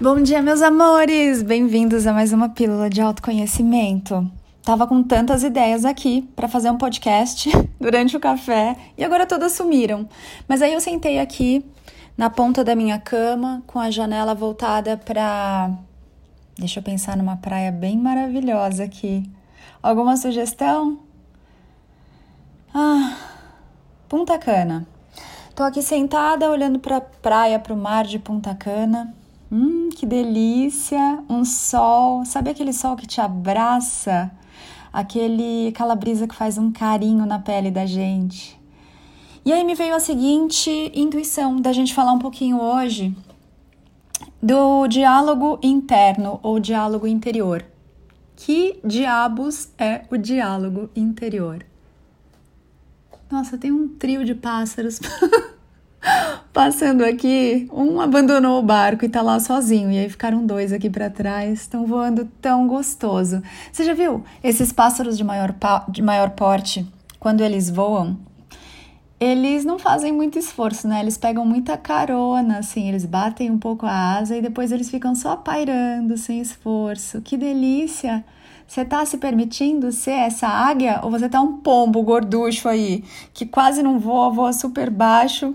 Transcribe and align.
Bom 0.00 0.22
dia, 0.22 0.40
meus 0.40 0.62
amores! 0.62 1.42
Bem-vindos 1.42 2.06
a 2.06 2.12
mais 2.12 2.32
uma 2.32 2.48
pílula 2.48 2.88
de 2.88 3.00
autoconhecimento. 3.00 4.30
Tava 4.62 4.86
com 4.86 5.02
tantas 5.02 5.42
ideias 5.42 5.84
aqui 5.84 6.22
para 6.36 6.46
fazer 6.46 6.70
um 6.70 6.78
podcast 6.78 7.50
durante 7.80 8.16
o 8.16 8.20
café 8.20 8.76
e 8.96 9.02
agora 9.02 9.26
todas 9.26 9.54
sumiram. 9.54 10.08
Mas 10.46 10.62
aí 10.62 10.72
eu 10.72 10.80
sentei 10.80 11.18
aqui 11.18 11.66
na 12.16 12.30
ponta 12.30 12.62
da 12.62 12.76
minha 12.76 12.96
cama 13.00 13.60
com 13.66 13.80
a 13.80 13.90
janela 13.90 14.36
voltada 14.36 14.96
para 14.96 15.72
Deixa 16.56 16.78
eu 16.78 16.84
pensar 16.84 17.16
numa 17.16 17.36
praia 17.36 17.72
bem 17.72 17.98
maravilhosa 17.98 18.84
aqui. 18.84 19.28
Alguma 19.82 20.16
sugestão? 20.16 21.00
Ah, 22.72 23.16
Punta 24.08 24.38
Cana. 24.38 24.86
Tô 25.56 25.64
aqui 25.64 25.82
sentada 25.82 26.48
olhando 26.48 26.78
para 26.78 26.98
a 26.98 27.00
praia, 27.00 27.58
para 27.58 27.74
o 27.74 27.76
mar 27.76 28.04
de 28.04 28.20
Punta 28.20 28.54
Cana 28.54 29.12
Hum, 29.50 29.88
que 29.90 30.04
delícia! 30.04 31.22
Um 31.28 31.44
sol, 31.44 32.24
sabe 32.24 32.50
aquele 32.50 32.72
sol 32.72 32.96
que 32.96 33.06
te 33.06 33.20
abraça? 33.20 34.30
Aquele, 34.92 35.68
aquela 35.68 35.94
brisa 35.94 36.26
que 36.26 36.34
faz 36.34 36.58
um 36.58 36.70
carinho 36.70 37.24
na 37.24 37.38
pele 37.38 37.70
da 37.70 37.86
gente. 37.86 38.58
E 39.44 39.52
aí 39.52 39.64
me 39.64 39.74
veio 39.74 39.94
a 39.94 40.00
seguinte 40.00 40.92
intuição 40.94 41.60
da 41.60 41.72
gente 41.72 41.94
falar 41.94 42.12
um 42.12 42.18
pouquinho 42.18 42.60
hoje 42.60 43.16
do 44.42 44.86
diálogo 44.86 45.58
interno 45.62 46.38
ou 46.42 46.60
diálogo 46.60 47.06
interior. 47.06 47.64
Que 48.36 48.78
diabos 48.84 49.70
é 49.78 50.04
o 50.10 50.16
diálogo 50.16 50.90
interior? 50.94 51.64
Nossa, 53.30 53.58
tem 53.58 53.72
um 53.72 53.88
trio 53.88 54.24
de 54.24 54.34
pássaros 54.34 55.00
Passando 56.58 57.04
aqui, 57.04 57.68
um 57.72 58.00
abandonou 58.00 58.58
o 58.58 58.62
barco 58.64 59.04
e 59.04 59.08
tá 59.08 59.22
lá 59.22 59.38
sozinho, 59.38 59.92
e 59.92 59.98
aí 60.00 60.08
ficaram 60.08 60.44
dois 60.44 60.72
aqui 60.72 60.90
para 60.90 61.08
trás, 61.08 61.60
estão 61.60 61.86
voando 61.86 62.28
tão 62.42 62.66
gostoso. 62.66 63.40
Você 63.70 63.84
já 63.84 63.94
viu 63.94 64.24
esses 64.42 64.72
pássaros 64.72 65.16
de 65.16 65.22
maior, 65.22 65.54
de 65.88 66.02
maior 66.02 66.30
porte, 66.30 66.84
quando 67.20 67.42
eles 67.42 67.70
voam, 67.70 68.18
eles 69.20 69.64
não 69.64 69.78
fazem 69.78 70.10
muito 70.10 70.36
esforço, 70.36 70.88
né? 70.88 70.98
Eles 70.98 71.16
pegam 71.16 71.46
muita 71.46 71.76
carona, 71.76 72.58
assim, 72.58 72.88
eles 72.88 73.04
batem 73.04 73.52
um 73.52 73.58
pouco 73.58 73.86
a 73.86 74.18
asa 74.18 74.36
e 74.36 74.42
depois 74.42 74.72
eles 74.72 74.90
ficam 74.90 75.14
só 75.14 75.36
pairando 75.36 76.16
sem 76.16 76.40
esforço. 76.40 77.20
Que 77.22 77.36
delícia! 77.36 78.24
Você 78.66 78.84
tá 78.84 79.06
se 79.06 79.16
permitindo 79.16 79.92
ser 79.92 80.10
essa 80.10 80.48
águia 80.48 80.98
ou 81.04 81.10
você 81.12 81.28
tá 81.28 81.40
um 81.40 81.58
pombo 81.58 82.02
gorducho 82.02 82.68
aí 82.68 83.04
que 83.32 83.46
quase 83.46 83.80
não 83.80 84.00
voa, 84.00 84.28
voa 84.28 84.52
super 84.52 84.90
baixo 84.90 85.54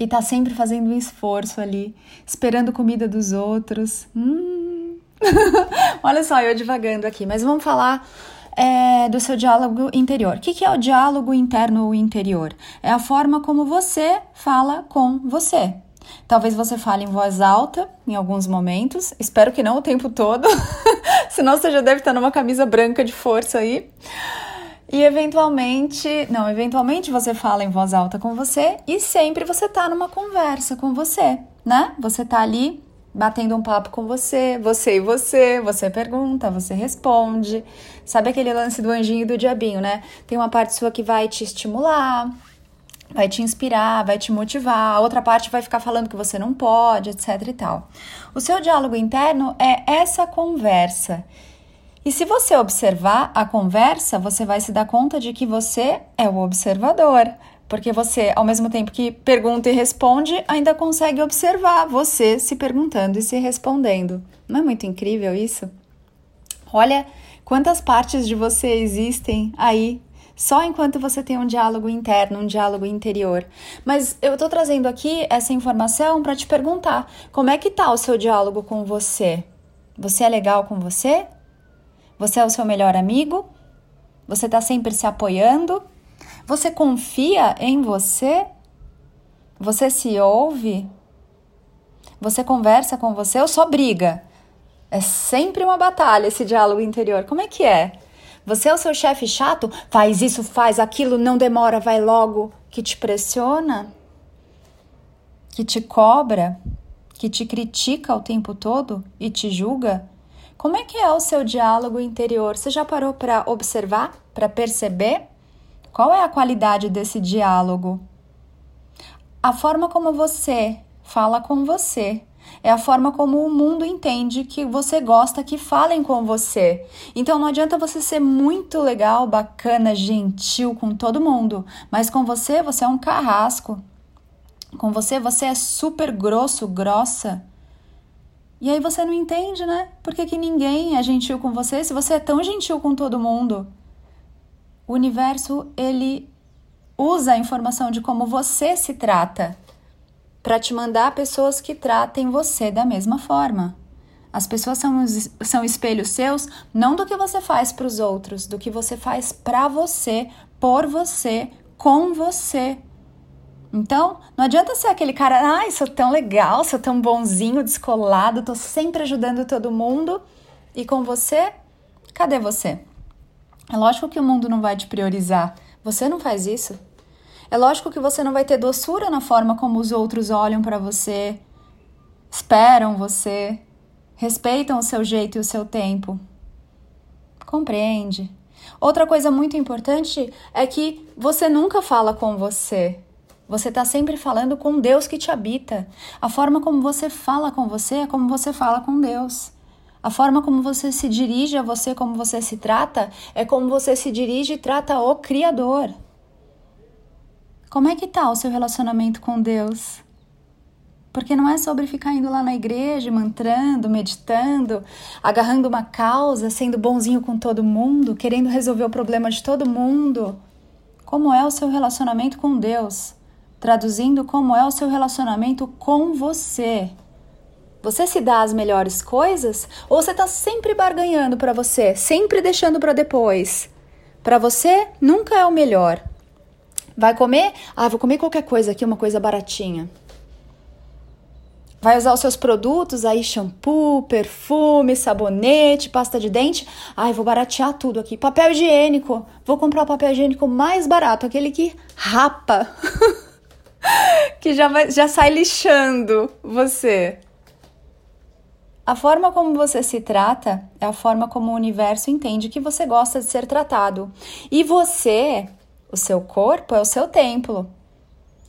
e 0.00 0.06
tá 0.06 0.22
sempre 0.22 0.54
fazendo 0.54 0.88
um 0.88 0.96
esforço 0.96 1.60
ali, 1.60 1.94
esperando 2.26 2.72
comida 2.72 3.06
dos 3.06 3.32
outros. 3.32 4.08
Hum. 4.16 4.96
Olha 6.02 6.24
só, 6.24 6.40
eu 6.40 6.54
divagando 6.54 7.06
aqui, 7.06 7.26
mas 7.26 7.42
vamos 7.42 7.62
falar 7.62 8.08
é, 8.56 9.10
do 9.10 9.20
seu 9.20 9.36
diálogo 9.36 9.90
interior. 9.92 10.38
O 10.38 10.40
que, 10.40 10.54
que 10.54 10.64
é 10.64 10.70
o 10.70 10.78
diálogo 10.78 11.34
interno 11.34 11.84
ou 11.84 11.94
interior? 11.94 12.54
É 12.82 12.90
a 12.90 12.98
forma 12.98 13.42
como 13.42 13.66
você 13.66 14.22
fala 14.32 14.86
com 14.88 15.18
você. 15.18 15.74
Talvez 16.26 16.54
você 16.54 16.78
fale 16.78 17.04
em 17.04 17.08
voz 17.08 17.42
alta 17.42 17.86
em 18.08 18.14
alguns 18.14 18.46
momentos, 18.46 19.12
espero 19.18 19.52
que 19.52 19.62
não 19.62 19.76
o 19.76 19.82
tempo 19.82 20.08
todo, 20.08 20.48
senão 21.28 21.56
você 21.56 21.70
já 21.70 21.82
deve 21.82 22.00
estar 22.00 22.14
numa 22.14 22.30
camisa 22.30 22.64
branca 22.64 23.04
de 23.04 23.12
força 23.12 23.58
aí. 23.58 23.90
E 24.92 25.04
eventualmente, 25.04 26.26
não, 26.30 26.50
eventualmente 26.50 27.12
você 27.12 27.32
fala 27.32 27.62
em 27.62 27.70
voz 27.70 27.94
alta 27.94 28.18
com 28.18 28.34
você 28.34 28.78
e 28.88 28.98
sempre 28.98 29.44
você 29.44 29.68
tá 29.68 29.88
numa 29.88 30.08
conversa 30.08 30.74
com 30.74 30.92
você, 30.92 31.38
né? 31.64 31.94
Você 32.00 32.24
tá 32.24 32.40
ali 32.40 32.82
batendo 33.14 33.54
um 33.54 33.62
papo 33.62 33.90
com 33.90 34.08
você, 34.08 34.58
você 34.58 34.96
e 34.96 35.00
você, 35.00 35.60
você 35.60 35.88
pergunta, 35.88 36.50
você 36.50 36.74
responde. 36.74 37.64
Sabe 38.04 38.30
aquele 38.30 38.52
lance 38.52 38.82
do 38.82 38.90
anjinho 38.90 39.22
e 39.22 39.24
do 39.24 39.38
diabinho, 39.38 39.80
né? 39.80 40.02
Tem 40.26 40.36
uma 40.36 40.48
parte 40.48 40.74
sua 40.74 40.90
que 40.90 41.04
vai 41.04 41.28
te 41.28 41.44
estimular, 41.44 42.28
vai 43.14 43.28
te 43.28 43.42
inspirar, 43.42 44.04
vai 44.04 44.18
te 44.18 44.32
motivar, 44.32 44.96
a 44.96 45.00
outra 45.00 45.22
parte 45.22 45.50
vai 45.50 45.62
ficar 45.62 45.78
falando 45.78 46.08
que 46.08 46.16
você 46.16 46.36
não 46.36 46.52
pode, 46.52 47.10
etc 47.10 47.46
e 47.46 47.52
tal. 47.52 47.88
O 48.34 48.40
seu 48.40 48.60
diálogo 48.60 48.96
interno 48.96 49.54
é 49.56 49.88
essa 49.88 50.26
conversa 50.26 51.24
e 52.04 52.10
se 52.10 52.24
você 52.24 52.56
observar 52.56 53.30
a 53.34 53.44
conversa, 53.44 54.18
você 54.18 54.46
vai 54.46 54.60
se 54.60 54.72
dar 54.72 54.86
conta 54.86 55.20
de 55.20 55.32
que 55.32 55.44
você 55.44 56.00
é 56.16 56.28
o 56.28 56.38
observador, 56.38 57.28
porque 57.68 57.92
você, 57.92 58.32
ao 58.34 58.44
mesmo 58.44 58.70
tempo 58.70 58.90
que 58.90 59.12
pergunta 59.12 59.68
e 59.68 59.72
responde, 59.72 60.42
ainda 60.48 60.74
consegue 60.74 61.20
observar 61.20 61.86
você 61.86 62.38
se 62.38 62.56
perguntando 62.56 63.18
e 63.18 63.22
se 63.22 63.38
respondendo. 63.38 64.22
Não 64.48 64.60
é 64.60 64.62
muito 64.62 64.86
incrível 64.86 65.34
isso? 65.34 65.70
Olha 66.72 67.06
quantas 67.44 67.80
partes 67.80 68.26
de 68.26 68.34
você 68.34 68.68
existem 68.68 69.52
aí 69.58 70.00
só 70.40 70.64
enquanto 70.64 70.98
você 70.98 71.22
tem 71.22 71.36
um 71.36 71.46
diálogo 71.46 71.86
interno, 71.86 72.38
um 72.38 72.46
diálogo 72.46 72.86
interior. 72.86 73.44
Mas 73.84 74.16
eu 74.22 74.38
tô 74.38 74.48
trazendo 74.48 74.88
aqui 74.88 75.26
essa 75.28 75.52
informação 75.52 76.22
para 76.22 76.34
te 76.34 76.46
perguntar: 76.46 77.12
como 77.30 77.50
é 77.50 77.58
que 77.58 77.70
tá 77.70 77.92
o 77.92 77.96
seu 77.98 78.16
diálogo 78.16 78.62
com 78.62 78.82
você? 78.82 79.44
Você 79.98 80.24
é 80.24 80.30
legal 80.30 80.64
com 80.64 80.80
você? 80.80 81.26
Você 82.20 82.38
é 82.38 82.44
o 82.44 82.50
seu 82.50 82.66
melhor 82.66 82.94
amigo? 82.94 83.48
Você 84.28 84.44
está 84.44 84.60
sempre 84.60 84.92
se 84.92 85.06
apoiando? 85.06 85.82
Você 86.46 86.70
confia 86.70 87.54
em 87.58 87.80
você? 87.80 88.46
Você 89.58 89.88
se 89.88 90.20
ouve? 90.20 90.86
Você 92.20 92.44
conversa 92.44 92.98
com 92.98 93.14
você 93.14 93.40
ou 93.40 93.48
só 93.48 93.66
briga? 93.66 94.22
É 94.90 95.00
sempre 95.00 95.64
uma 95.64 95.78
batalha 95.78 96.26
esse 96.26 96.44
diálogo 96.44 96.82
interior. 96.82 97.24
Como 97.24 97.40
é 97.40 97.48
que 97.48 97.64
é? 97.64 97.92
Você 98.44 98.68
é 98.68 98.74
o 98.74 98.78
seu 98.78 98.92
chefe 98.92 99.26
chato? 99.26 99.72
Faz 99.88 100.20
isso, 100.20 100.44
faz 100.44 100.78
aquilo, 100.78 101.16
não 101.16 101.38
demora, 101.38 101.80
vai 101.80 102.02
logo. 102.02 102.52
Que 102.68 102.82
te 102.82 102.98
pressiona? 102.98 103.94
Que 105.48 105.64
te 105.64 105.80
cobra? 105.80 106.60
Que 107.14 107.30
te 107.30 107.46
critica 107.46 108.14
o 108.14 108.20
tempo 108.20 108.54
todo 108.54 109.02
e 109.18 109.30
te 109.30 109.50
julga? 109.50 110.06
Como 110.60 110.76
é 110.76 110.84
que 110.84 110.98
é 110.98 111.10
o 111.10 111.18
seu 111.20 111.42
diálogo 111.42 111.98
interior? 111.98 112.54
Você 112.54 112.68
já 112.68 112.84
parou 112.84 113.14
para 113.14 113.44
observar, 113.46 114.12
para 114.34 114.46
perceber? 114.46 115.22
Qual 115.90 116.12
é 116.12 116.22
a 116.22 116.28
qualidade 116.28 116.90
desse 116.90 117.18
diálogo? 117.18 117.98
A 119.42 119.54
forma 119.54 119.88
como 119.88 120.12
você 120.12 120.78
fala 121.02 121.40
com 121.40 121.64
você 121.64 122.22
é 122.62 122.70
a 122.70 122.76
forma 122.76 123.10
como 123.10 123.42
o 123.42 123.50
mundo 123.50 123.86
entende 123.86 124.44
que 124.44 124.66
você 124.66 125.00
gosta 125.00 125.42
que 125.42 125.56
falem 125.56 126.02
com 126.02 126.26
você. 126.26 126.86
Então 127.16 127.38
não 127.38 127.46
adianta 127.46 127.78
você 127.78 128.02
ser 128.02 128.20
muito 128.20 128.82
legal, 128.82 129.26
bacana, 129.26 129.94
gentil 129.94 130.74
com 130.74 130.94
todo 130.94 131.22
mundo, 131.22 131.64
mas 131.90 132.10
com 132.10 132.22
você 132.22 132.62
você 132.62 132.84
é 132.84 132.88
um 132.88 132.98
carrasco. 132.98 133.82
Com 134.76 134.92
você 134.92 135.18
você 135.18 135.46
é 135.46 135.54
super 135.54 136.12
grosso, 136.12 136.68
grossa. 136.68 137.48
E 138.60 138.68
aí 138.68 138.78
você 138.78 139.04
não 139.04 139.12
entende, 139.12 139.64
né? 139.64 139.88
Por 140.02 140.14
que, 140.14 140.26
que 140.26 140.36
ninguém 140.36 140.96
é 140.96 141.02
gentil 141.02 141.38
com 141.38 141.52
você 141.52 141.82
se 141.82 141.94
você 141.94 142.14
é 142.14 142.20
tão 142.20 142.42
gentil 142.42 142.78
com 142.78 142.94
todo 142.94 143.18
mundo? 143.18 143.66
O 144.86 144.92
universo, 144.92 145.68
ele 145.76 146.28
usa 146.98 147.32
a 147.32 147.38
informação 147.38 147.90
de 147.90 148.00
como 148.02 148.26
você 148.26 148.76
se 148.76 148.92
trata 148.94 149.56
para 150.42 150.60
te 150.60 150.74
mandar 150.74 151.14
pessoas 151.14 151.60
que 151.60 151.74
tratem 151.74 152.28
você 152.28 152.70
da 152.70 152.84
mesma 152.84 153.18
forma. 153.18 153.76
As 154.32 154.46
pessoas 154.46 154.78
são, 154.78 155.04
são 155.42 155.64
espelhos 155.64 156.10
seus, 156.10 156.46
não 156.72 156.94
do 156.94 157.06
que 157.06 157.16
você 157.16 157.40
faz 157.40 157.72
para 157.72 157.86
os 157.86 157.98
outros, 157.98 158.46
do 158.46 158.58
que 158.58 158.70
você 158.70 158.96
faz 158.96 159.32
para 159.32 159.68
você, 159.68 160.28
por 160.58 160.86
você, 160.86 161.50
com 161.76 162.12
você. 162.12 162.78
Então, 163.72 164.18
não 164.36 164.44
adianta 164.44 164.74
ser 164.74 164.88
aquele 164.88 165.12
cara, 165.12 165.58
ai, 165.58 165.70
sou 165.70 165.86
tão 165.86 166.10
legal, 166.10 166.64
sou 166.64 166.78
tão 166.78 167.00
bonzinho, 167.00 167.62
descolado, 167.62 168.42
tô 168.42 168.54
sempre 168.54 169.02
ajudando 169.02 169.44
todo 169.44 169.70
mundo. 169.70 170.20
E 170.74 170.84
com 170.84 171.04
você, 171.04 171.52
cadê 172.12 172.38
você? 172.38 172.80
É 173.72 173.76
lógico 173.76 174.08
que 174.08 174.18
o 174.18 174.22
mundo 174.22 174.48
não 174.48 174.60
vai 174.60 174.76
te 174.76 174.88
priorizar. 174.88 175.54
Você 175.84 176.08
não 176.08 176.18
faz 176.18 176.46
isso. 176.46 176.78
É 177.50 177.56
lógico 177.56 177.90
que 177.90 178.00
você 178.00 178.24
não 178.24 178.32
vai 178.32 178.44
ter 178.44 178.58
doçura 178.58 179.08
na 179.08 179.20
forma 179.20 179.56
como 179.56 179.78
os 179.78 179.92
outros 179.92 180.30
olham 180.30 180.62
para 180.62 180.78
você, 180.78 181.38
esperam 182.30 182.96
você, 182.96 183.60
respeitam 184.14 184.78
o 184.78 184.82
seu 184.82 185.02
jeito 185.02 185.36
e 185.36 185.40
o 185.40 185.44
seu 185.44 185.64
tempo. 185.64 186.18
Compreende? 187.46 188.30
Outra 188.80 189.06
coisa 189.06 189.30
muito 189.30 189.56
importante 189.56 190.32
é 190.54 190.66
que 190.66 191.08
você 191.16 191.48
nunca 191.48 191.82
fala 191.82 192.14
com 192.14 192.36
você. 192.36 193.00
Você 193.50 193.68
está 193.68 193.84
sempre 193.84 194.16
falando 194.16 194.56
com 194.56 194.78
Deus 194.78 195.08
que 195.08 195.18
te 195.18 195.28
habita. 195.28 195.88
A 196.22 196.28
forma 196.28 196.60
como 196.60 196.80
você 196.80 197.10
fala 197.10 197.50
com 197.50 197.66
você 197.66 197.96
é 197.96 198.06
como 198.06 198.28
você 198.28 198.52
fala 198.52 198.80
com 198.80 199.00
Deus. 199.00 199.50
A 200.00 200.08
forma 200.08 200.40
como 200.40 200.62
você 200.62 200.92
se 200.92 201.08
dirige 201.08 201.56
a 201.56 201.62
você, 201.62 201.92
como 201.92 202.14
você 202.14 202.40
se 202.40 202.58
trata, 202.58 203.10
é 203.34 203.44
como 203.44 203.68
você 203.68 203.96
se 203.96 204.12
dirige 204.12 204.52
e 204.52 204.56
trata 204.56 205.00
o 205.00 205.16
Criador. 205.16 205.92
Como 207.68 207.88
é 207.88 207.96
que 207.96 208.04
está 208.04 208.30
o 208.30 208.36
seu 208.36 208.52
relacionamento 208.52 209.20
com 209.20 209.42
Deus? 209.42 210.00
Porque 211.12 211.34
não 211.34 211.48
é 211.48 211.58
sobre 211.58 211.88
ficar 211.88 212.12
indo 212.12 212.30
lá 212.30 212.44
na 212.44 212.54
igreja, 212.54 213.10
mantrando, 213.10 213.90
meditando, 213.90 214.84
agarrando 215.20 215.66
uma 215.66 215.82
causa, 215.82 216.50
sendo 216.50 216.78
bonzinho 216.78 217.20
com 217.20 217.36
todo 217.36 217.64
mundo, 217.64 218.14
querendo 218.14 218.48
resolver 218.48 218.84
o 218.84 218.90
problema 218.90 219.28
de 219.28 219.42
todo 219.42 219.68
mundo. 219.68 220.38
Como 221.04 221.34
é 221.34 221.44
o 221.44 221.50
seu 221.50 221.68
relacionamento 221.68 222.38
com 222.38 222.56
Deus? 222.56 223.18
Traduzindo, 223.60 224.24
como 224.24 224.56
é 224.56 224.64
o 224.66 224.70
seu 224.70 224.88
relacionamento 224.88 225.66
com 225.78 226.14
você? 226.14 226.90
Você 227.82 228.06
se 228.06 228.18
dá 228.18 228.40
as 228.40 228.54
melhores 228.54 229.02
coisas 229.02 229.68
ou 229.86 230.02
você 230.02 230.12
está 230.12 230.26
sempre 230.26 230.74
barganhando 230.74 231.36
para 231.36 231.52
você, 231.52 231.94
sempre 231.94 232.40
deixando 232.40 232.80
para 232.80 232.94
depois? 232.94 233.68
Para 234.22 234.38
você 234.38 234.88
nunca 234.98 235.38
é 235.38 235.44
o 235.44 235.52
melhor. 235.52 236.02
Vai 236.96 237.14
comer? 237.14 237.52
Ah, 237.76 237.88
vou 237.88 237.98
comer 237.98 238.16
qualquer 238.16 238.44
coisa 238.44 238.72
aqui, 238.72 238.82
uma 238.82 238.96
coisa 238.96 239.20
baratinha. 239.20 239.90
Vai 241.82 241.98
usar 241.98 242.14
os 242.14 242.20
seus 242.20 242.36
produtos 242.36 243.04
aí, 243.04 243.22
shampoo, 243.22 244.02
perfume, 244.02 244.96
sabonete, 244.96 245.90
pasta 245.90 246.18
de 246.18 246.30
dente. 246.30 246.66
Ai, 246.96 247.12
vou 247.12 247.24
baratear 247.24 247.74
tudo 247.74 248.00
aqui. 248.00 248.16
Papel 248.16 248.52
higiênico. 248.52 249.26
Vou 249.44 249.58
comprar 249.58 249.82
o 249.82 249.86
papel 249.86 250.12
higiênico 250.12 250.48
mais 250.48 250.86
barato, 250.86 251.24
aquele 251.26 251.50
que 251.50 251.74
rapa. 251.94 252.68
que 254.40 254.54
já, 254.54 254.68
vai, 254.68 254.90
já 254.90 255.08
sai 255.08 255.30
lixando 255.30 256.30
você. 256.42 257.18
A 258.86 258.96
forma 258.96 259.30
como 259.30 259.54
você 259.54 259.82
se 259.82 260.00
trata 260.00 260.62
é 260.80 260.86
a 260.86 260.92
forma 260.92 261.28
como 261.28 261.52
o 261.52 261.54
universo 261.54 262.10
entende 262.10 262.48
que 262.48 262.58
você 262.58 262.86
gosta 262.86 263.20
de 263.20 263.26
ser 263.26 263.46
tratado. 263.46 264.12
E 264.50 264.64
você, 264.64 265.48
o 265.92 265.96
seu 265.96 266.20
corpo, 266.20 266.74
é 266.74 266.80
o 266.80 266.84
seu 266.84 267.06
templo. 267.06 267.70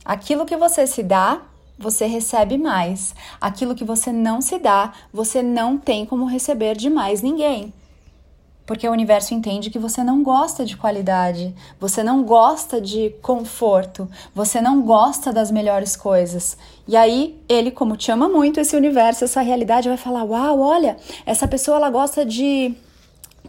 Aquilo 0.04 0.44
que 0.44 0.56
você 0.56 0.86
se 0.86 1.02
dá 1.02 1.42
você 1.82 2.06
recebe 2.06 2.56
mais. 2.56 3.14
Aquilo 3.40 3.74
que 3.74 3.84
você 3.84 4.12
não 4.12 4.40
se 4.40 4.58
dá, 4.58 4.92
você 5.12 5.42
não 5.42 5.76
tem 5.76 6.06
como 6.06 6.24
receber 6.24 6.76
de 6.76 6.88
mais 6.88 7.20
ninguém. 7.20 7.74
Porque 8.64 8.88
o 8.88 8.92
universo 8.92 9.34
entende 9.34 9.70
que 9.70 9.78
você 9.78 10.04
não 10.04 10.22
gosta 10.22 10.64
de 10.64 10.76
qualidade, 10.76 11.54
você 11.80 12.02
não 12.02 12.22
gosta 12.22 12.80
de 12.80 13.10
conforto, 13.20 14.08
você 14.34 14.60
não 14.60 14.82
gosta 14.82 15.32
das 15.32 15.50
melhores 15.50 15.96
coisas. 15.96 16.56
E 16.86 16.96
aí, 16.96 17.40
ele, 17.48 17.70
como 17.70 17.96
te 17.96 18.10
ama 18.10 18.28
muito, 18.28 18.60
esse 18.60 18.76
universo, 18.76 19.24
essa 19.24 19.40
realidade, 19.40 19.88
vai 19.88 19.98
falar: 19.98 20.24
Uau, 20.24 20.60
olha, 20.60 20.96
essa 21.26 21.48
pessoa 21.48 21.76
ela 21.76 21.90
gosta 21.90 22.24
de 22.24 22.74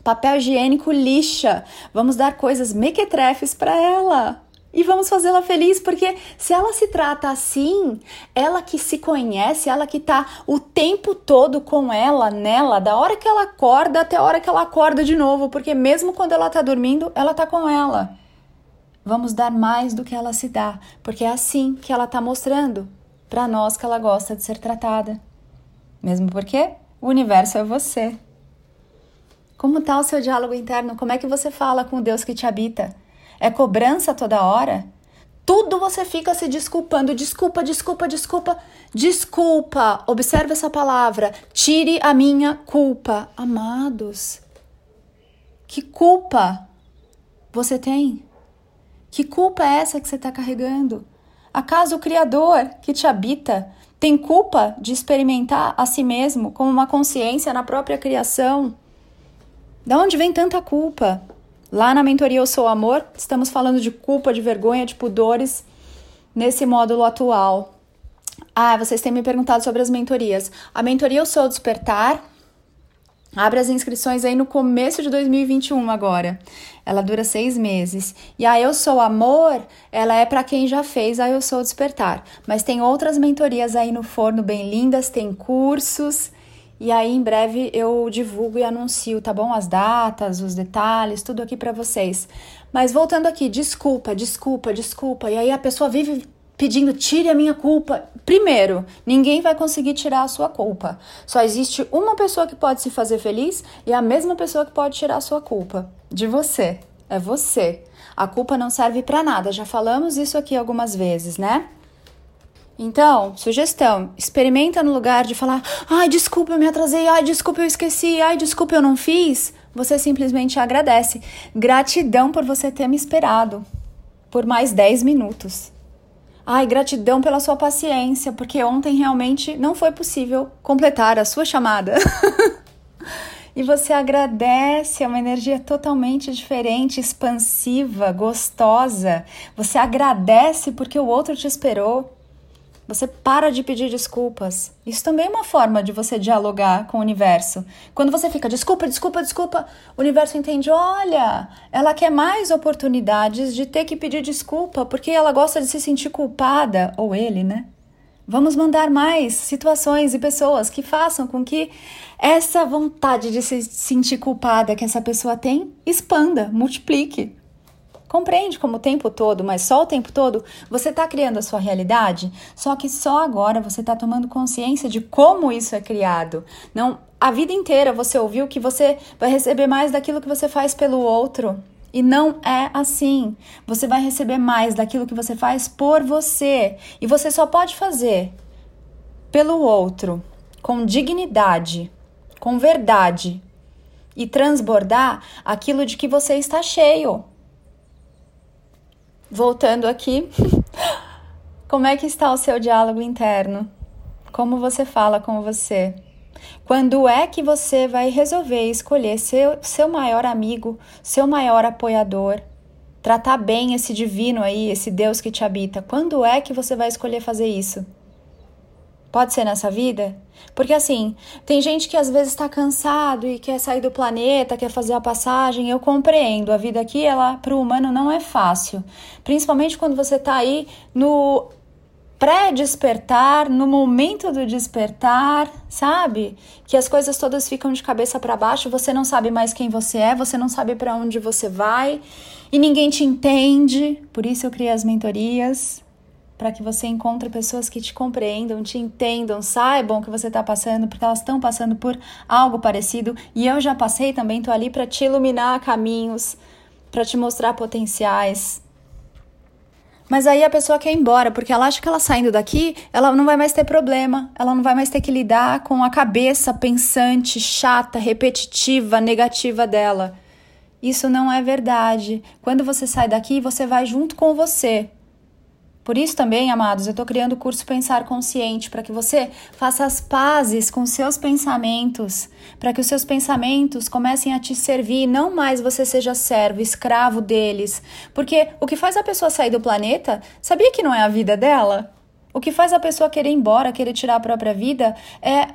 papel 0.03 0.37
higiênico 0.37 0.91
lixa, 0.91 1.63
vamos 1.93 2.15
dar 2.15 2.35
coisas 2.35 2.73
mequetrefes 2.73 3.53
para 3.53 3.73
ela 3.75 4.42
e 4.73 4.81
vamos 4.81 5.07
fazê-la 5.07 5.43
feliz, 5.43 5.79
porque 5.79 6.17
se 6.37 6.51
ela 6.51 6.73
se 6.73 6.87
trata 6.87 7.29
assim, 7.29 7.99
ela 8.33 8.61
que 8.61 8.79
se 8.79 8.97
conhece, 8.97 9.69
ela 9.69 9.85
que 9.85 9.99
tá 9.99 10.25
o 10.47 10.59
tempo 10.59 11.13
todo 11.13 11.61
com 11.61 11.93
ela, 11.93 12.31
nela, 12.31 12.79
da 12.79 12.95
hora 12.95 13.15
que 13.15 13.27
ela 13.27 13.43
acorda 13.43 14.01
até 14.01 14.15
a 14.15 14.23
hora 14.23 14.41
que 14.41 14.49
ela 14.49 14.63
acorda 14.63 15.03
de 15.03 15.15
novo, 15.15 15.47
porque 15.49 15.75
mesmo 15.75 16.11
quando 16.11 16.31
ela 16.31 16.49
tá 16.49 16.61
dormindo, 16.61 17.11
ela 17.13 17.33
tá 17.35 17.45
com 17.45 17.69
ela. 17.69 18.17
Vamos 19.05 19.33
dar 19.33 19.51
mais 19.51 19.93
do 19.93 20.03
que 20.03 20.15
ela 20.15 20.33
se 20.33 20.49
dá, 20.49 20.79
porque 21.03 21.23
é 21.23 21.29
assim 21.29 21.75
que 21.75 21.93
ela 21.93 22.07
tá 22.07 22.19
mostrando 22.19 22.87
para 23.29 23.47
nós 23.47 23.77
que 23.77 23.85
ela 23.85 23.99
gosta 23.99 24.35
de 24.35 24.43
ser 24.43 24.57
tratada. 24.57 25.21
Mesmo 26.01 26.31
porque 26.31 26.71
o 26.99 27.07
universo 27.07 27.59
é 27.59 27.63
você. 27.63 28.17
Como 29.57 29.81
tá 29.81 29.99
o 29.99 30.03
seu 30.03 30.19
diálogo 30.19 30.53
interno? 30.53 30.95
Como 30.95 31.11
é 31.11 31.17
que 31.17 31.27
você 31.27 31.51
fala 31.51 31.85
com 31.85 31.97
o 31.97 32.01
Deus 32.01 32.23
que 32.23 32.33
te 32.33 32.45
habita? 32.45 32.95
É 33.43 33.51
cobrança 33.51 34.13
toda 34.13 34.41
hora? 34.41 34.85
Tudo 35.45 35.77
você 35.77 36.05
fica 36.05 36.33
se 36.33 36.47
desculpando. 36.47 37.13
Desculpa, 37.13 37.61
desculpa, 37.61 38.07
desculpa, 38.07 38.57
desculpa. 38.93 40.01
Observe 40.07 40.53
essa 40.53 40.69
palavra. 40.69 41.33
Tire 41.51 41.99
a 42.01 42.13
minha 42.13 42.55
culpa. 42.55 43.29
Amados, 43.35 44.39
que 45.67 45.81
culpa 45.81 46.65
você 47.51 47.77
tem? 47.77 48.23
Que 49.11 49.25
culpa 49.25 49.65
é 49.65 49.79
essa 49.79 49.99
que 49.99 50.07
você 50.07 50.15
está 50.15 50.31
carregando? 50.31 51.05
Acaso 51.53 51.97
o 51.97 51.99
Criador 51.99 52.69
que 52.81 52.93
te 52.93 53.05
habita 53.05 53.69
tem 53.99 54.17
culpa 54.17 54.73
de 54.79 54.93
experimentar 54.93 55.73
a 55.75 55.85
si 55.85 56.01
mesmo 56.01 56.53
como 56.53 56.69
uma 56.69 56.87
consciência 56.87 57.51
na 57.51 57.61
própria 57.61 57.97
criação? 57.97 58.73
De 59.85 59.93
onde 59.93 60.15
vem 60.15 60.31
tanta 60.31 60.61
culpa? 60.61 61.21
Lá 61.73 61.91
na 61.91 62.03
mentoria 62.03 62.37
Eu 62.37 62.45
Sou 62.45 62.67
Amor, 62.67 63.03
estamos 63.17 63.49
falando 63.49 63.81
de 63.81 63.89
culpa, 63.89 64.31
de 64.31 64.39
vergonha, 64.39 64.85
de 64.85 64.93
pudores 64.93 65.65
nesse 66.35 66.67
módulo 66.67 67.03
atual. 67.03 67.73
Ah, 68.55 68.77
vocês 68.77 69.01
têm 69.01 69.11
me 69.11 69.23
perguntado 69.23 69.63
sobre 69.63 69.81
as 69.81 69.89
mentorias. 69.89 70.51
A 70.71 70.83
mentoria 70.83 71.17
Eu 71.17 71.25
Sou 71.25 71.47
Despertar 71.47 72.23
abre 73.35 73.59
as 73.59 73.69
inscrições 73.69 74.23
aí 74.23 74.35
no 74.35 74.45
começo 74.45 75.01
de 75.01 75.09
2021 75.09 75.89
agora. 75.89 76.39
Ela 76.85 77.01
dura 77.01 77.23
seis 77.23 77.57
meses. 77.57 78.13
E 78.37 78.45
a 78.45 78.61
Eu 78.61 78.71
Sou 78.71 79.01
Amor, 79.01 79.59
ela 79.91 80.13
é 80.13 80.27
para 80.27 80.43
quem 80.43 80.67
já 80.67 80.83
fez 80.83 81.19
a 81.19 81.27
Eu 81.27 81.41
Sou 81.41 81.59
Despertar. 81.59 82.23
Mas 82.45 82.61
tem 82.61 82.83
outras 82.83 83.17
mentorias 83.17 83.75
aí 83.75 83.91
no 83.91 84.03
forno 84.03 84.43
bem 84.43 84.69
lindas, 84.69 85.09
tem 85.09 85.33
cursos. 85.33 86.31
E 86.83 86.91
aí, 86.91 87.15
em 87.15 87.23
breve, 87.23 87.71
eu 87.73 88.09
divulgo 88.09 88.59
e 88.59 88.63
anuncio, 88.65 89.21
tá 89.21 89.33
bom? 89.33 89.53
As 89.53 89.67
datas, 89.67 90.41
os 90.41 90.53
detalhes, 90.53 91.23
tudo 91.23 91.41
aqui 91.41 91.55
para 91.55 91.71
vocês. 91.71 92.27
Mas 92.73 92.91
voltando 92.91 93.25
aqui, 93.25 93.47
desculpa, 93.47 94.13
desculpa, 94.13 94.73
desculpa. 94.73 95.31
E 95.31 95.37
aí 95.37 95.49
a 95.49 95.57
pessoa 95.57 95.89
vive 95.89 96.27
pedindo, 96.57 96.91
tire 96.91 97.29
a 97.29 97.33
minha 97.33 97.53
culpa. 97.53 98.03
Primeiro, 98.25 98.85
ninguém 99.05 99.39
vai 99.39 99.55
conseguir 99.55 99.93
tirar 99.93 100.23
a 100.23 100.27
sua 100.27 100.49
culpa. 100.49 100.99
Só 101.25 101.41
existe 101.41 101.87
uma 101.89 102.17
pessoa 102.17 102.45
que 102.45 102.53
pode 102.53 102.81
se 102.81 102.89
fazer 102.89 103.17
feliz 103.17 103.63
e 103.87 103.93
a 103.93 104.01
mesma 104.01 104.35
pessoa 104.35 104.65
que 104.65 104.73
pode 104.73 104.97
tirar 104.97 105.15
a 105.15 105.21
sua 105.21 105.39
culpa. 105.39 105.89
De 106.11 106.27
você. 106.27 106.81
É 107.09 107.17
você. 107.17 107.81
A 108.13 108.27
culpa 108.27 108.57
não 108.57 108.69
serve 108.69 109.01
para 109.01 109.23
nada. 109.23 109.53
Já 109.53 109.63
falamos 109.63 110.17
isso 110.17 110.37
aqui 110.37 110.53
algumas 110.53 110.93
vezes, 110.93 111.37
né? 111.37 111.65
Então, 112.77 113.35
sugestão: 113.37 114.11
experimenta 114.17 114.81
no 114.81 114.93
lugar 114.93 115.25
de 115.25 115.35
falar, 115.35 115.61
ai, 115.89 116.09
desculpa, 116.09 116.53
eu 116.53 116.59
me 116.59 116.67
atrasei, 116.67 117.07
ai, 117.07 117.23
desculpa, 117.23 117.61
eu 117.61 117.65
esqueci, 117.65 118.21
ai, 118.21 118.37
desculpa, 118.37 118.75
eu 118.75 118.81
não 118.81 118.97
fiz. 118.97 119.53
Você 119.75 119.97
simplesmente 119.97 120.59
agradece. 120.59 121.21
Gratidão 121.55 122.31
por 122.31 122.43
você 122.43 122.71
ter 122.71 122.87
me 122.87 122.95
esperado 122.95 123.65
por 124.33 124.47
mais 124.47 124.71
10 124.71 125.03
minutos. 125.03 125.71
Ai, 126.43 126.65
gratidão 126.65 127.21
pela 127.21 127.39
sua 127.39 127.55
paciência, 127.55 128.33
porque 128.33 128.63
ontem 128.63 128.95
realmente 128.95 129.55
não 129.55 129.75
foi 129.75 129.91
possível 129.91 130.49
completar 130.63 131.19
a 131.19 131.23
sua 131.23 131.45
chamada. 131.45 131.93
e 133.55 133.61
você 133.61 133.93
agradece, 133.93 135.03
é 135.03 135.07
uma 135.07 135.19
energia 135.19 135.59
totalmente 135.59 136.31
diferente, 136.33 136.99
expansiva, 136.99 138.11
gostosa. 138.11 139.23
Você 139.55 139.77
agradece 139.77 140.71
porque 140.71 140.97
o 140.97 141.05
outro 141.05 141.35
te 141.35 141.45
esperou. 141.45 142.11
Você 142.85 143.07
para 143.07 143.49
de 143.49 143.63
pedir 143.63 143.89
desculpas. 143.89 144.73
Isso 144.85 145.03
também 145.03 145.25
é 145.25 145.29
uma 145.29 145.45
forma 145.45 145.81
de 145.81 145.93
você 145.93 146.19
dialogar 146.19 146.85
com 146.87 146.97
o 146.97 147.01
universo. 147.01 147.65
Quando 147.95 148.11
você 148.11 148.29
fica 148.29 148.49
desculpa, 148.49 148.87
desculpa, 148.87 149.21
desculpa, 149.21 149.65
o 149.95 150.01
universo 150.01 150.37
entende: 150.37 150.69
olha, 150.69 151.47
ela 151.71 151.93
quer 151.93 152.09
mais 152.09 152.51
oportunidades 152.51 153.55
de 153.55 153.65
ter 153.65 153.85
que 153.85 153.95
pedir 153.95 154.21
desculpa 154.21 154.85
porque 154.85 155.11
ela 155.11 155.31
gosta 155.31 155.61
de 155.61 155.67
se 155.67 155.79
sentir 155.79 156.09
culpada, 156.09 156.93
ou 156.97 157.15
ele, 157.15 157.43
né? 157.43 157.67
Vamos 158.27 158.55
mandar 158.55 158.89
mais 158.89 159.33
situações 159.33 160.13
e 160.13 160.19
pessoas 160.19 160.69
que 160.69 160.81
façam 160.81 161.27
com 161.27 161.43
que 161.43 161.69
essa 162.17 162.65
vontade 162.65 163.31
de 163.31 163.41
se 163.41 163.61
sentir 163.61 164.17
culpada 164.17 164.75
que 164.75 164.85
essa 164.85 165.01
pessoa 165.01 165.35
tem 165.35 165.73
expanda, 165.85 166.49
multiplique. 166.51 167.35
Compreende 168.13 168.59
como 168.59 168.75
o 168.75 168.79
tempo 168.79 169.09
todo, 169.09 169.43
mas 169.43 169.63
só 169.63 169.81
o 169.81 169.85
tempo 169.87 170.11
todo, 170.11 170.45
você 170.69 170.89
está 170.89 171.07
criando 171.07 171.39
a 171.39 171.41
sua 171.41 171.57
realidade? 171.57 172.31
Só 172.55 172.75
que 172.75 172.87
só 172.87 173.23
agora 173.23 173.59
você 173.59 173.81
está 173.81 173.95
tomando 173.95 174.27
consciência 174.27 174.87
de 174.87 175.01
como 175.01 175.51
isso 175.51 175.75
é 175.75 175.81
criado. 175.81 176.45
Não, 176.75 176.99
a 177.19 177.31
vida 177.31 177.51
inteira 177.51 177.91
você 177.91 178.19
ouviu 178.19 178.47
que 178.47 178.59
você 178.59 178.99
vai 179.19 179.31
receber 179.31 179.65
mais 179.65 179.91
daquilo 179.91 180.21
que 180.21 180.27
você 180.27 180.47
faz 180.47 180.75
pelo 180.75 180.99
outro. 180.99 181.57
E 181.91 182.03
não 182.03 182.39
é 182.45 182.69
assim. 182.71 183.35
Você 183.65 183.87
vai 183.87 184.03
receber 184.03 184.37
mais 184.37 184.75
daquilo 184.75 185.07
que 185.07 185.15
você 185.15 185.35
faz 185.35 185.67
por 185.67 186.03
você. 186.03 186.77
E 187.01 187.07
você 187.07 187.31
só 187.31 187.47
pode 187.47 187.75
fazer 187.75 188.31
pelo 189.31 189.59
outro 189.59 190.21
com 190.61 190.85
dignidade, 190.85 191.91
com 192.39 192.59
verdade 192.59 193.41
e 194.15 194.27
transbordar 194.27 195.23
aquilo 195.43 195.83
de 195.83 195.97
que 195.97 196.07
você 196.07 196.35
está 196.35 196.61
cheio 196.61 197.25
voltando 199.33 199.87
aqui, 199.87 200.29
como 201.67 201.87
é 201.87 201.97
que 201.97 202.05
está 202.05 202.31
o 202.31 202.37
seu 202.37 202.59
diálogo 202.59 203.01
interno? 203.01 203.69
Como 204.31 204.59
você 204.59 204.85
fala 204.85 205.19
com 205.19 205.41
você? 205.41 205.95
Quando 206.65 207.07
é 207.07 207.25
que 207.25 207.41
você 207.41 207.87
vai 207.87 208.09
resolver 208.09 208.69
escolher 208.69 209.17
seu, 209.17 209.57
seu 209.61 209.87
maior 209.87 210.23
amigo, 210.23 210.77
seu 211.01 211.25
maior 211.25 211.65
apoiador? 211.65 212.41
Tratar 213.01 213.37
bem 213.37 213.73
esse 213.73 213.93
divino 213.93 214.41
aí, 214.43 214.69
esse 214.69 214.91
Deus 214.91 215.19
que 215.19 215.31
te 215.31 215.43
habita. 215.43 215.81
Quando 215.81 216.23
é 216.23 216.39
que 216.39 216.53
você 216.53 216.75
vai 216.75 216.87
escolher 216.87 217.19
fazer 217.19 217.47
isso? 217.47 217.85
Pode 219.13 219.31
ser 219.31 219.43
nessa 219.45 219.69
vida? 219.69 220.15
Porque 220.55 220.73
assim, 220.73 221.15
tem 221.45 221.61
gente 221.61 221.87
que 221.87 221.95
às 221.95 222.09
vezes 222.09 222.29
está 222.29 222.49
cansado 222.49 223.27
e 223.27 223.37
quer 223.37 223.59
sair 223.59 223.79
do 223.79 223.91
planeta, 223.91 224.57
quer 224.57 224.71
fazer 224.71 224.93
a 224.93 224.99
passagem. 224.99 225.69
Eu 225.69 225.79
compreendo. 225.79 226.51
A 226.51 226.57
vida 226.57 226.81
aqui, 226.81 227.05
ela 227.05 227.35
para 227.37 227.55
o 227.55 227.61
humano 227.61 227.91
não 227.91 228.09
é 228.09 228.19
fácil. 228.19 228.83
Principalmente 229.23 229.77
quando 229.77 229.95
você 229.95 230.15
está 230.15 230.33
aí 230.33 230.67
no 230.95 231.47
pré-despertar, 232.17 233.51
no 233.51 233.67
momento 233.67 234.31
do 234.31 234.47
despertar, 234.47 235.47
sabe? 235.69 236.35
Que 236.65 236.75
as 236.75 236.87
coisas 236.87 237.15
todas 237.15 237.47
ficam 237.47 237.71
de 237.71 237.83
cabeça 237.83 238.19
para 238.19 238.35
baixo, 238.35 238.67
você 238.67 238.91
não 238.91 239.05
sabe 239.05 239.29
mais 239.29 239.53
quem 239.53 239.69
você 239.69 239.99
é, 239.99 240.15
você 240.15 240.39
não 240.39 240.49
sabe 240.49 240.73
para 240.73 240.95
onde 240.95 241.19
você 241.19 241.47
vai 241.47 242.01
e 242.51 242.57
ninguém 242.57 242.89
te 242.89 243.03
entende. 243.03 244.01
Por 244.11 244.25
isso 244.25 244.47
eu 244.47 244.49
criei 244.49 244.71
as 244.71 244.83
mentorias, 244.83 245.82
para 246.43 246.51
que 246.51 246.61
você 246.61 246.87
encontre 246.87 247.29
pessoas 247.29 247.69
que 247.69 247.79
te 247.79 247.93
compreendam, 247.93 248.61
te 248.61 248.77
entendam, 248.77 249.41
saibam 249.41 249.99
o 249.99 250.03
que 250.03 250.09
você 250.09 250.27
está 250.27 250.43
passando, 250.43 250.89
porque 250.89 251.05
elas 251.05 251.19
estão 251.19 251.39
passando 251.39 251.73
por 251.73 251.97
algo 252.27 252.59
parecido 252.59 253.15
e 253.33 253.47
eu 253.47 253.61
já 253.61 253.73
passei 253.73 254.11
também, 254.11 254.39
estou 254.39 254.53
ali 254.53 254.69
para 254.69 254.85
te 254.85 255.05
iluminar 255.05 255.61
caminhos, 255.61 256.35
para 256.91 257.05
te 257.05 257.15
mostrar 257.15 257.53
potenciais, 257.53 258.61
mas 260.09 260.27
aí 260.27 260.43
a 260.43 260.49
pessoa 260.49 260.77
quer 260.77 260.91
ir 260.91 260.97
embora, 260.97 261.31
porque 261.31 261.53
ela 261.53 261.65
acha 261.65 261.81
que 261.81 261.87
ela 261.87 261.97
saindo 261.97 262.29
daqui, 262.29 262.75
ela 262.91 263.15
não 263.15 263.23
vai 263.23 263.37
mais 263.37 263.53
ter 263.53 263.63
problema, 263.63 264.29
ela 264.37 264.53
não 264.53 264.61
vai 264.61 264.75
mais 264.75 264.89
ter 264.89 264.99
que 264.99 265.11
lidar 265.11 265.61
com 265.61 265.81
a 265.81 265.89
cabeça 265.89 266.53
pensante, 266.53 267.39
chata, 267.39 267.97
repetitiva, 267.97 268.99
negativa 268.99 269.65
dela. 269.65 270.19
Isso 270.81 271.07
não 271.07 271.31
é 271.31 271.41
verdade. 271.41 272.21
Quando 272.41 272.65
você 272.65 272.85
sai 272.85 273.07
daqui, 273.07 273.39
você 273.39 273.65
vai 273.65 273.85
junto 273.85 274.13
com 274.13 274.35
você. 274.35 274.89
Por 275.83 275.97
isso 275.97 276.15
também, 276.15 276.49
amados, 276.49 276.87
eu 276.87 276.91
estou 276.91 277.05
criando 277.05 277.33
o 277.33 277.37
curso 277.37 277.65
Pensar 277.65 278.05
Consciente 278.05 278.69
para 278.69 278.81
que 278.81 278.91
você 278.91 279.29
faça 279.51 279.83
as 279.83 279.99
pazes 279.99 280.71
com 280.71 280.85
seus 280.85 281.17
pensamentos, 281.17 282.29
para 282.57 282.71
que 282.71 282.79
os 282.79 282.87
seus 282.87 283.03
pensamentos 283.03 283.89
comecem 283.89 284.33
a 284.33 284.39
te 284.39 284.55
servir, 284.55 285.07
não 285.07 285.35
mais 285.35 285.59
você 285.59 285.85
seja 285.85 286.15
servo, 286.15 286.61
escravo 286.61 287.19
deles. 287.19 287.81
Porque 288.13 288.47
o 288.61 288.65
que 288.65 288.77
faz 288.77 288.95
a 288.95 289.03
pessoa 289.03 289.29
sair 289.29 289.49
do 289.49 289.59
planeta, 289.59 290.21
sabia 290.41 290.71
que 290.71 290.81
não 290.81 290.93
é 290.93 291.01
a 291.01 291.09
vida 291.09 291.35
dela? 291.35 291.93
O 292.33 292.39
que 292.39 292.51
faz 292.51 292.71
a 292.71 292.79
pessoa 292.79 293.09
querer 293.09 293.29
ir 293.29 293.33
embora, 293.33 293.73
querer 293.73 293.93
tirar 293.93 294.15
a 294.15 294.19
própria 294.21 294.53
vida, 294.53 294.95
é 295.21 295.47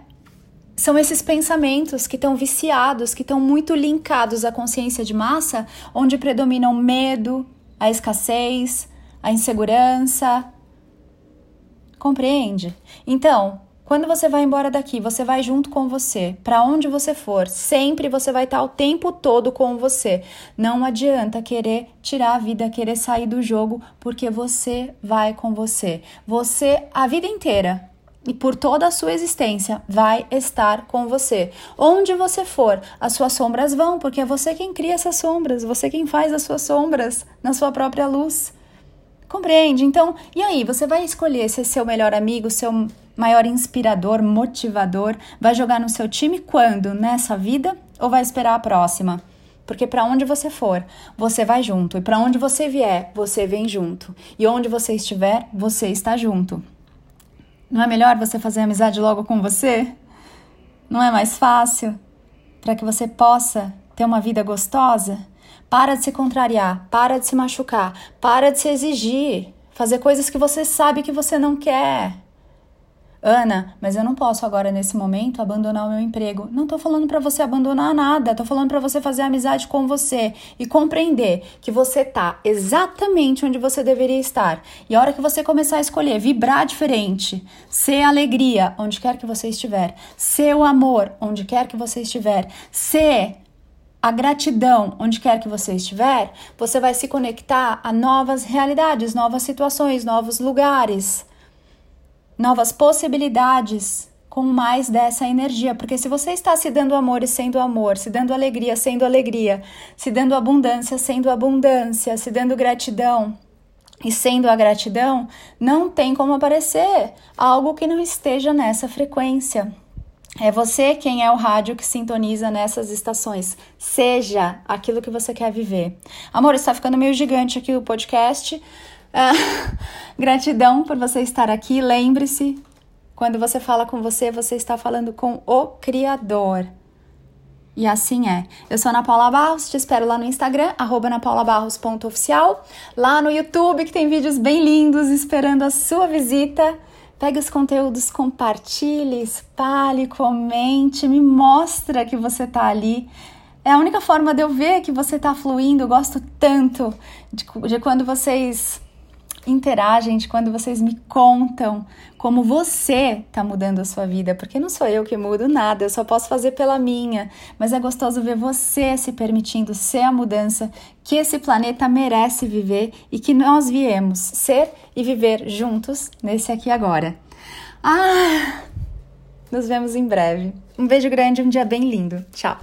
são 0.77 0.97
esses 0.97 1.21
pensamentos 1.21 2.07
que 2.07 2.15
estão 2.15 2.37
viciados, 2.37 3.13
que 3.13 3.23
estão 3.23 3.41
muito 3.41 3.75
linkados 3.75 4.45
à 4.45 4.53
consciência 4.53 5.05
de 5.05 5.13
massa, 5.13 5.67
onde 5.93 6.17
predominam 6.17 6.73
medo, 6.73 7.45
a 7.81 7.91
escassez, 7.91 8.89
a 9.23 9.33
insegurança. 9.33 10.45
Compreende? 11.99 12.75
Então, 13.07 13.61
quando 13.89 14.07
você 14.07 14.29
vai 14.29 14.43
embora 14.43 14.71
daqui, 14.71 15.01
você 15.01 15.25
vai 15.25 15.43
junto 15.43 15.71
com 15.71 15.89
você, 15.89 16.37
para 16.45 16.63
onde 16.63 16.87
você 16.87 17.15
for, 17.15 17.49
sempre 17.49 18.11
você 18.11 18.31
vai 18.31 18.45
estar 18.45 18.63
o 18.63 18.69
tempo 18.69 19.11
todo 19.11 19.51
com 19.51 19.79
você. 19.79 20.23
Não 20.59 20.85
adianta 20.85 21.41
querer 21.41 21.89
tirar 22.03 22.35
a 22.35 22.39
vida, 22.39 22.69
querer 22.69 22.97
sair 22.97 23.27
do 23.27 23.41
jogo, 23.41 23.81
porque 23.99 24.29
você 24.29 24.95
vai 25.03 25.33
com 25.33 25.55
você. 25.55 26.03
Você 26.27 26.87
a 26.93 27.07
vida 27.07 27.27
inteira 27.27 27.89
e 28.27 28.35
por 28.35 28.55
toda 28.55 28.87
a 28.87 28.91
sua 28.91 29.15
existência 29.15 29.83
vai 29.89 30.27
estar 30.31 30.87
com 30.87 31.09
você. 31.09 31.51
Onde 31.79 32.15
você 32.15 32.45
for, 32.45 32.83
as 33.01 33.15
suas 33.15 33.33
sombras 33.33 33.73
vão, 33.73 33.99
porque 33.99 34.21
é 34.21 34.27
você 34.27 34.55
quem 34.55 34.75
cria 34.75 34.93
essas 34.93 35.17
sombras, 35.17 35.65
você 35.65 35.89
quem 35.89 36.07
faz 36.07 36.31
as 36.31 36.43
suas 36.43 36.61
sombras 36.61 37.25
na 37.43 37.55
sua 37.55 37.73
própria 37.73 38.07
luz. 38.07 38.53
Compreende? 39.29 39.85
Então, 39.85 40.15
e 40.35 40.43
aí, 40.43 40.65
você 40.65 40.87
vai 40.87 41.05
escolher 41.05 41.49
ser 41.51 41.65
seu 41.65 41.85
melhor 41.85 42.15
amigo, 42.15 42.51
seu 42.51 42.89
maior 43.17 43.45
inspirador, 43.45 44.23
motivador, 44.23 45.17
vai 45.41 45.55
jogar 45.55 45.79
no 45.79 45.89
seu 45.89 46.09
time 46.09 46.39
quando? 46.39 46.95
Nessa 46.95 47.37
vida 47.37 47.77
ou 47.99 48.09
vai 48.09 48.23
esperar 48.23 48.55
a 48.55 48.59
próxima? 48.59 49.21
Porque 49.67 49.87
para 49.87 50.05
onde 50.05 50.25
você 50.25 50.49
for, 50.49 50.83
você 51.17 51.45
vai 51.45 51.63
junto, 51.63 51.99
e 51.99 52.01
para 52.01 52.19
onde 52.19 52.39
você 52.39 52.71
vier, 52.71 53.13
você 53.15 53.47
vem 53.47 53.69
junto. 53.69 54.17
E 54.39 54.47
onde 54.47 54.67
você 54.67 54.95
estiver, 54.95 55.47
você 55.53 55.89
está 55.89 56.17
junto. 56.17 56.63
Não 57.71 57.83
é 57.83 57.87
melhor 57.87 58.17
você 58.17 58.39
fazer 58.39 58.61
amizade 58.63 58.99
logo 58.99 59.25
com 59.25 59.43
você? 59.43 59.93
Não 60.89 61.03
é 61.03 61.11
mais 61.11 61.37
fácil 61.37 61.99
para 62.63 62.75
que 62.75 62.85
você 62.85 63.07
possa 63.07 63.75
ter 63.95 64.07
uma 64.07 64.21
vida 64.21 64.43
gostosa? 64.43 65.19
Para 65.69 65.95
de 65.95 66.05
se 66.05 66.13
contrariar, 66.13 66.87
para 66.91 67.19
de 67.19 67.27
se 67.27 67.37
machucar, 67.37 67.93
para 68.21 68.51
de 68.51 68.59
se 68.59 68.69
exigir, 68.69 69.53
fazer 69.71 69.99
coisas 69.99 70.31
que 70.31 70.39
você 70.39 70.65
sabe 70.65 71.03
que 71.03 71.13
você 71.13 71.39
não 71.39 71.57
quer. 71.57 72.15
Ana, 73.21 73.75
mas 73.81 73.97
eu 73.97 74.05
não 74.05 74.15
posso 74.15 74.47
agora 74.47 74.71
nesse 74.71 74.97
momento 74.97 75.43
abandonar 75.43 75.87
o 75.87 75.91
meu 75.91 75.99
emprego. 75.99 76.49
Não 76.53 76.69
tô 76.69 76.79
falando 76.79 77.09
para 77.09 77.19
você 77.19 77.43
abandonar 77.43 77.93
nada, 77.93 78.35
tô 78.35 78.45
falando 78.45 78.69
para 78.69 78.79
você 78.79 79.01
fazer 79.01 79.23
amizade 79.23 79.67
com 79.67 79.89
você 79.89 80.33
e 80.57 80.65
compreender 80.67 81.43
que 81.61 81.73
você 81.73 82.05
tá 82.05 82.39
exatamente 82.45 83.45
onde 83.45 83.59
você 83.59 83.83
deveria 83.83 84.21
estar. 84.21 84.63
E 84.89 84.95
a 84.95 85.01
hora 85.01 85.13
que 85.13 85.21
você 85.21 85.43
começar 85.43 85.79
a 85.79 85.81
escolher 85.81 86.21
vibrar 86.21 86.65
diferente, 86.65 87.45
ser 87.69 88.03
alegria 88.03 88.75
onde 88.79 89.01
quer 89.01 89.17
que 89.17 89.27
você 89.27 89.49
estiver, 89.49 89.97
ser 90.17 90.55
o 90.55 90.63
amor 90.63 91.11
onde 91.21 91.45
quer 91.45 91.67
que 91.67 91.77
você 91.77 92.03
estiver, 92.03 92.49
ser 92.71 93.37
a 94.01 94.13
gratidão 94.13 94.97
onde 94.99 95.21
quer 95.21 95.41
que 95.41 95.49
você 95.49 95.75
estiver, 95.75 96.33
você 96.57 96.79
vai 96.79 96.95
se 96.95 97.09
conectar 97.09 97.81
a 97.83 97.93
novas 97.93 98.45
realidades, 98.45 99.15
novas 99.15 99.43
situações, 99.43 100.05
novos 100.05 100.39
lugares, 100.39 101.27
novas 102.39 102.71
possibilidades 102.71 104.09
com 104.29 104.43
mais 104.43 104.89
dessa 104.89 105.27
energia. 105.27 105.75
Porque 105.75 105.99
se 105.99 106.09
você 106.09 106.31
está 106.31 106.55
se 106.57 106.71
dando 106.71 106.95
amor 106.95 107.25
e 107.25 107.27
sendo 107.27 107.59
amor, 107.59 107.99
se 107.99 108.09
dando 108.09 108.33
alegria 108.33 108.77
sendo 108.77 109.05
alegria, 109.05 109.63
se 109.97 110.11
dando 110.11 110.35
abundância 110.35 110.97
sendo 110.97 111.29
abundância, 111.29 112.17
se 112.17 112.31
dando 112.31 112.55
gratidão 112.55 113.37
e 114.05 114.13
sendo 114.13 114.49
a 114.49 114.55
gratidão, 114.55 115.27
não 115.59 115.91
tem 115.91 116.15
como 116.15 116.35
aparecer 116.35 117.15
algo 117.37 117.75
que 117.75 117.87
não 117.87 117.99
esteja 117.99 118.53
nessa 118.53 118.89
frequência. 118.89 119.75
É 120.41 120.53
você 120.53 120.95
quem 120.95 121.25
é 121.25 121.31
o 121.31 121.37
rádio 121.37 121.75
que 121.75 121.85
sintoniza 121.85 122.51
nessas 122.51 122.91
estações. 122.91 123.57
Seja 123.77 124.61
aquilo 124.67 125.03
que 125.03 125.11
você 125.11 125.35
quer 125.35 125.51
viver. 125.51 125.99
Amor, 126.33 126.55
está 126.55 126.73
ficando 126.73 126.97
meio 126.97 127.13
gigante 127.13 127.59
aqui 127.59 127.75
o 127.75 127.83
podcast. 127.83 128.63
Ah, 129.13 129.33
gratidão 130.17 130.85
por 130.85 130.97
você 130.97 131.21
estar 131.21 131.51
aqui. 131.51 131.81
Lembre-se, 131.81 132.63
quando 133.17 133.39
você 133.39 133.59
fala 133.59 133.85
com 133.85 134.01
você, 134.01 134.31
você 134.31 134.55
está 134.55 134.77
falando 134.77 135.13
com 135.13 135.43
o 135.45 135.67
Criador. 135.81 136.67
E 137.77 137.87
assim 137.87 138.29
é. 138.29 138.47
Eu 138.69 138.79
sou 138.79 138.91
Ana 138.91 139.03
Paula 139.03 139.31
Barros, 139.31 139.71
te 139.71 139.77
espero 139.77 140.07
lá 140.07 140.19
no 140.19 140.25
Instagram, 140.25 140.73
arroba 140.77 141.07
anapaulabarros.oficial, 141.07 142.65
lá 142.97 143.23
no 143.23 143.31
YouTube, 143.31 143.85
que 143.85 143.93
tem 143.93 144.09
vídeos 144.09 144.37
bem 144.37 144.65
lindos 144.65 145.09
esperando 145.09 145.63
a 145.63 145.71
sua 145.71 146.07
visita. 146.07 146.77
Pegue 147.19 147.39
os 147.39 147.51
conteúdos, 147.51 148.11
compartilhe, 148.11 149.21
espalhe, 149.23 150.07
comente, 150.07 151.09
me 151.09 151.21
mostra 151.21 152.05
que 152.05 152.17
você 152.17 152.45
está 152.45 152.67
ali. 152.67 153.09
É 153.65 153.73
a 153.73 153.79
única 153.79 154.01
forma 154.01 154.33
de 154.33 154.43
eu 154.43 154.49
ver 154.49 154.83
que 154.83 154.93
você 154.93 155.17
está 155.17 155.35
fluindo. 155.35 155.83
Eu 155.83 155.89
gosto 155.89 156.23
tanto 156.39 156.95
de, 157.33 157.45
de 157.67 157.81
quando 157.81 158.05
vocês 158.05 158.81
interagem, 159.47 160.17
de 160.17 160.29
quando 160.29 160.53
vocês 160.53 160.81
me 160.81 160.95
contam 161.09 161.87
como 162.17 162.43
você 162.43 163.25
está 163.27 163.45
mudando 163.45 163.79
a 163.79 163.85
sua 163.85 164.07
vida, 164.07 164.35
porque 164.35 164.59
não 164.59 164.69
sou 164.69 164.87
eu 164.87 165.05
que 165.05 165.17
mudo 165.17 165.49
nada, 165.49 165.85
eu 165.85 165.91
só 165.91 166.03
posso 166.05 166.29
fazer 166.29 166.53
pela 166.53 166.79
minha, 166.79 167.31
mas 167.59 167.73
é 167.73 167.79
gostoso 167.79 168.21
ver 168.21 168.37
você 168.37 168.97
se 168.97 169.13
permitindo 169.13 169.75
ser 169.75 170.03
a 170.03 170.13
mudança 170.13 170.71
que 171.05 171.17
esse 171.17 171.39
planeta 171.39 171.89
merece 171.89 172.47
viver 172.47 172.93
e 173.11 173.19
que 173.19 173.33
nós 173.33 173.71
viemos 173.71 174.19
ser 174.19 174.71
e 174.95 175.03
viver 175.03 175.49
juntos 175.49 176.11
nesse 176.23 176.51
aqui 176.51 176.71
agora. 176.71 177.17
Ah! 177.83 178.63
Nos 179.51 179.67
vemos 179.67 179.95
em 179.95 180.07
breve. 180.07 180.53
Um 180.79 180.87
beijo 180.87 181.09
grande, 181.09 181.41
um 181.41 181.49
dia 181.49 181.65
bem 181.65 181.89
lindo. 181.89 182.25
Tchau. 182.33 182.59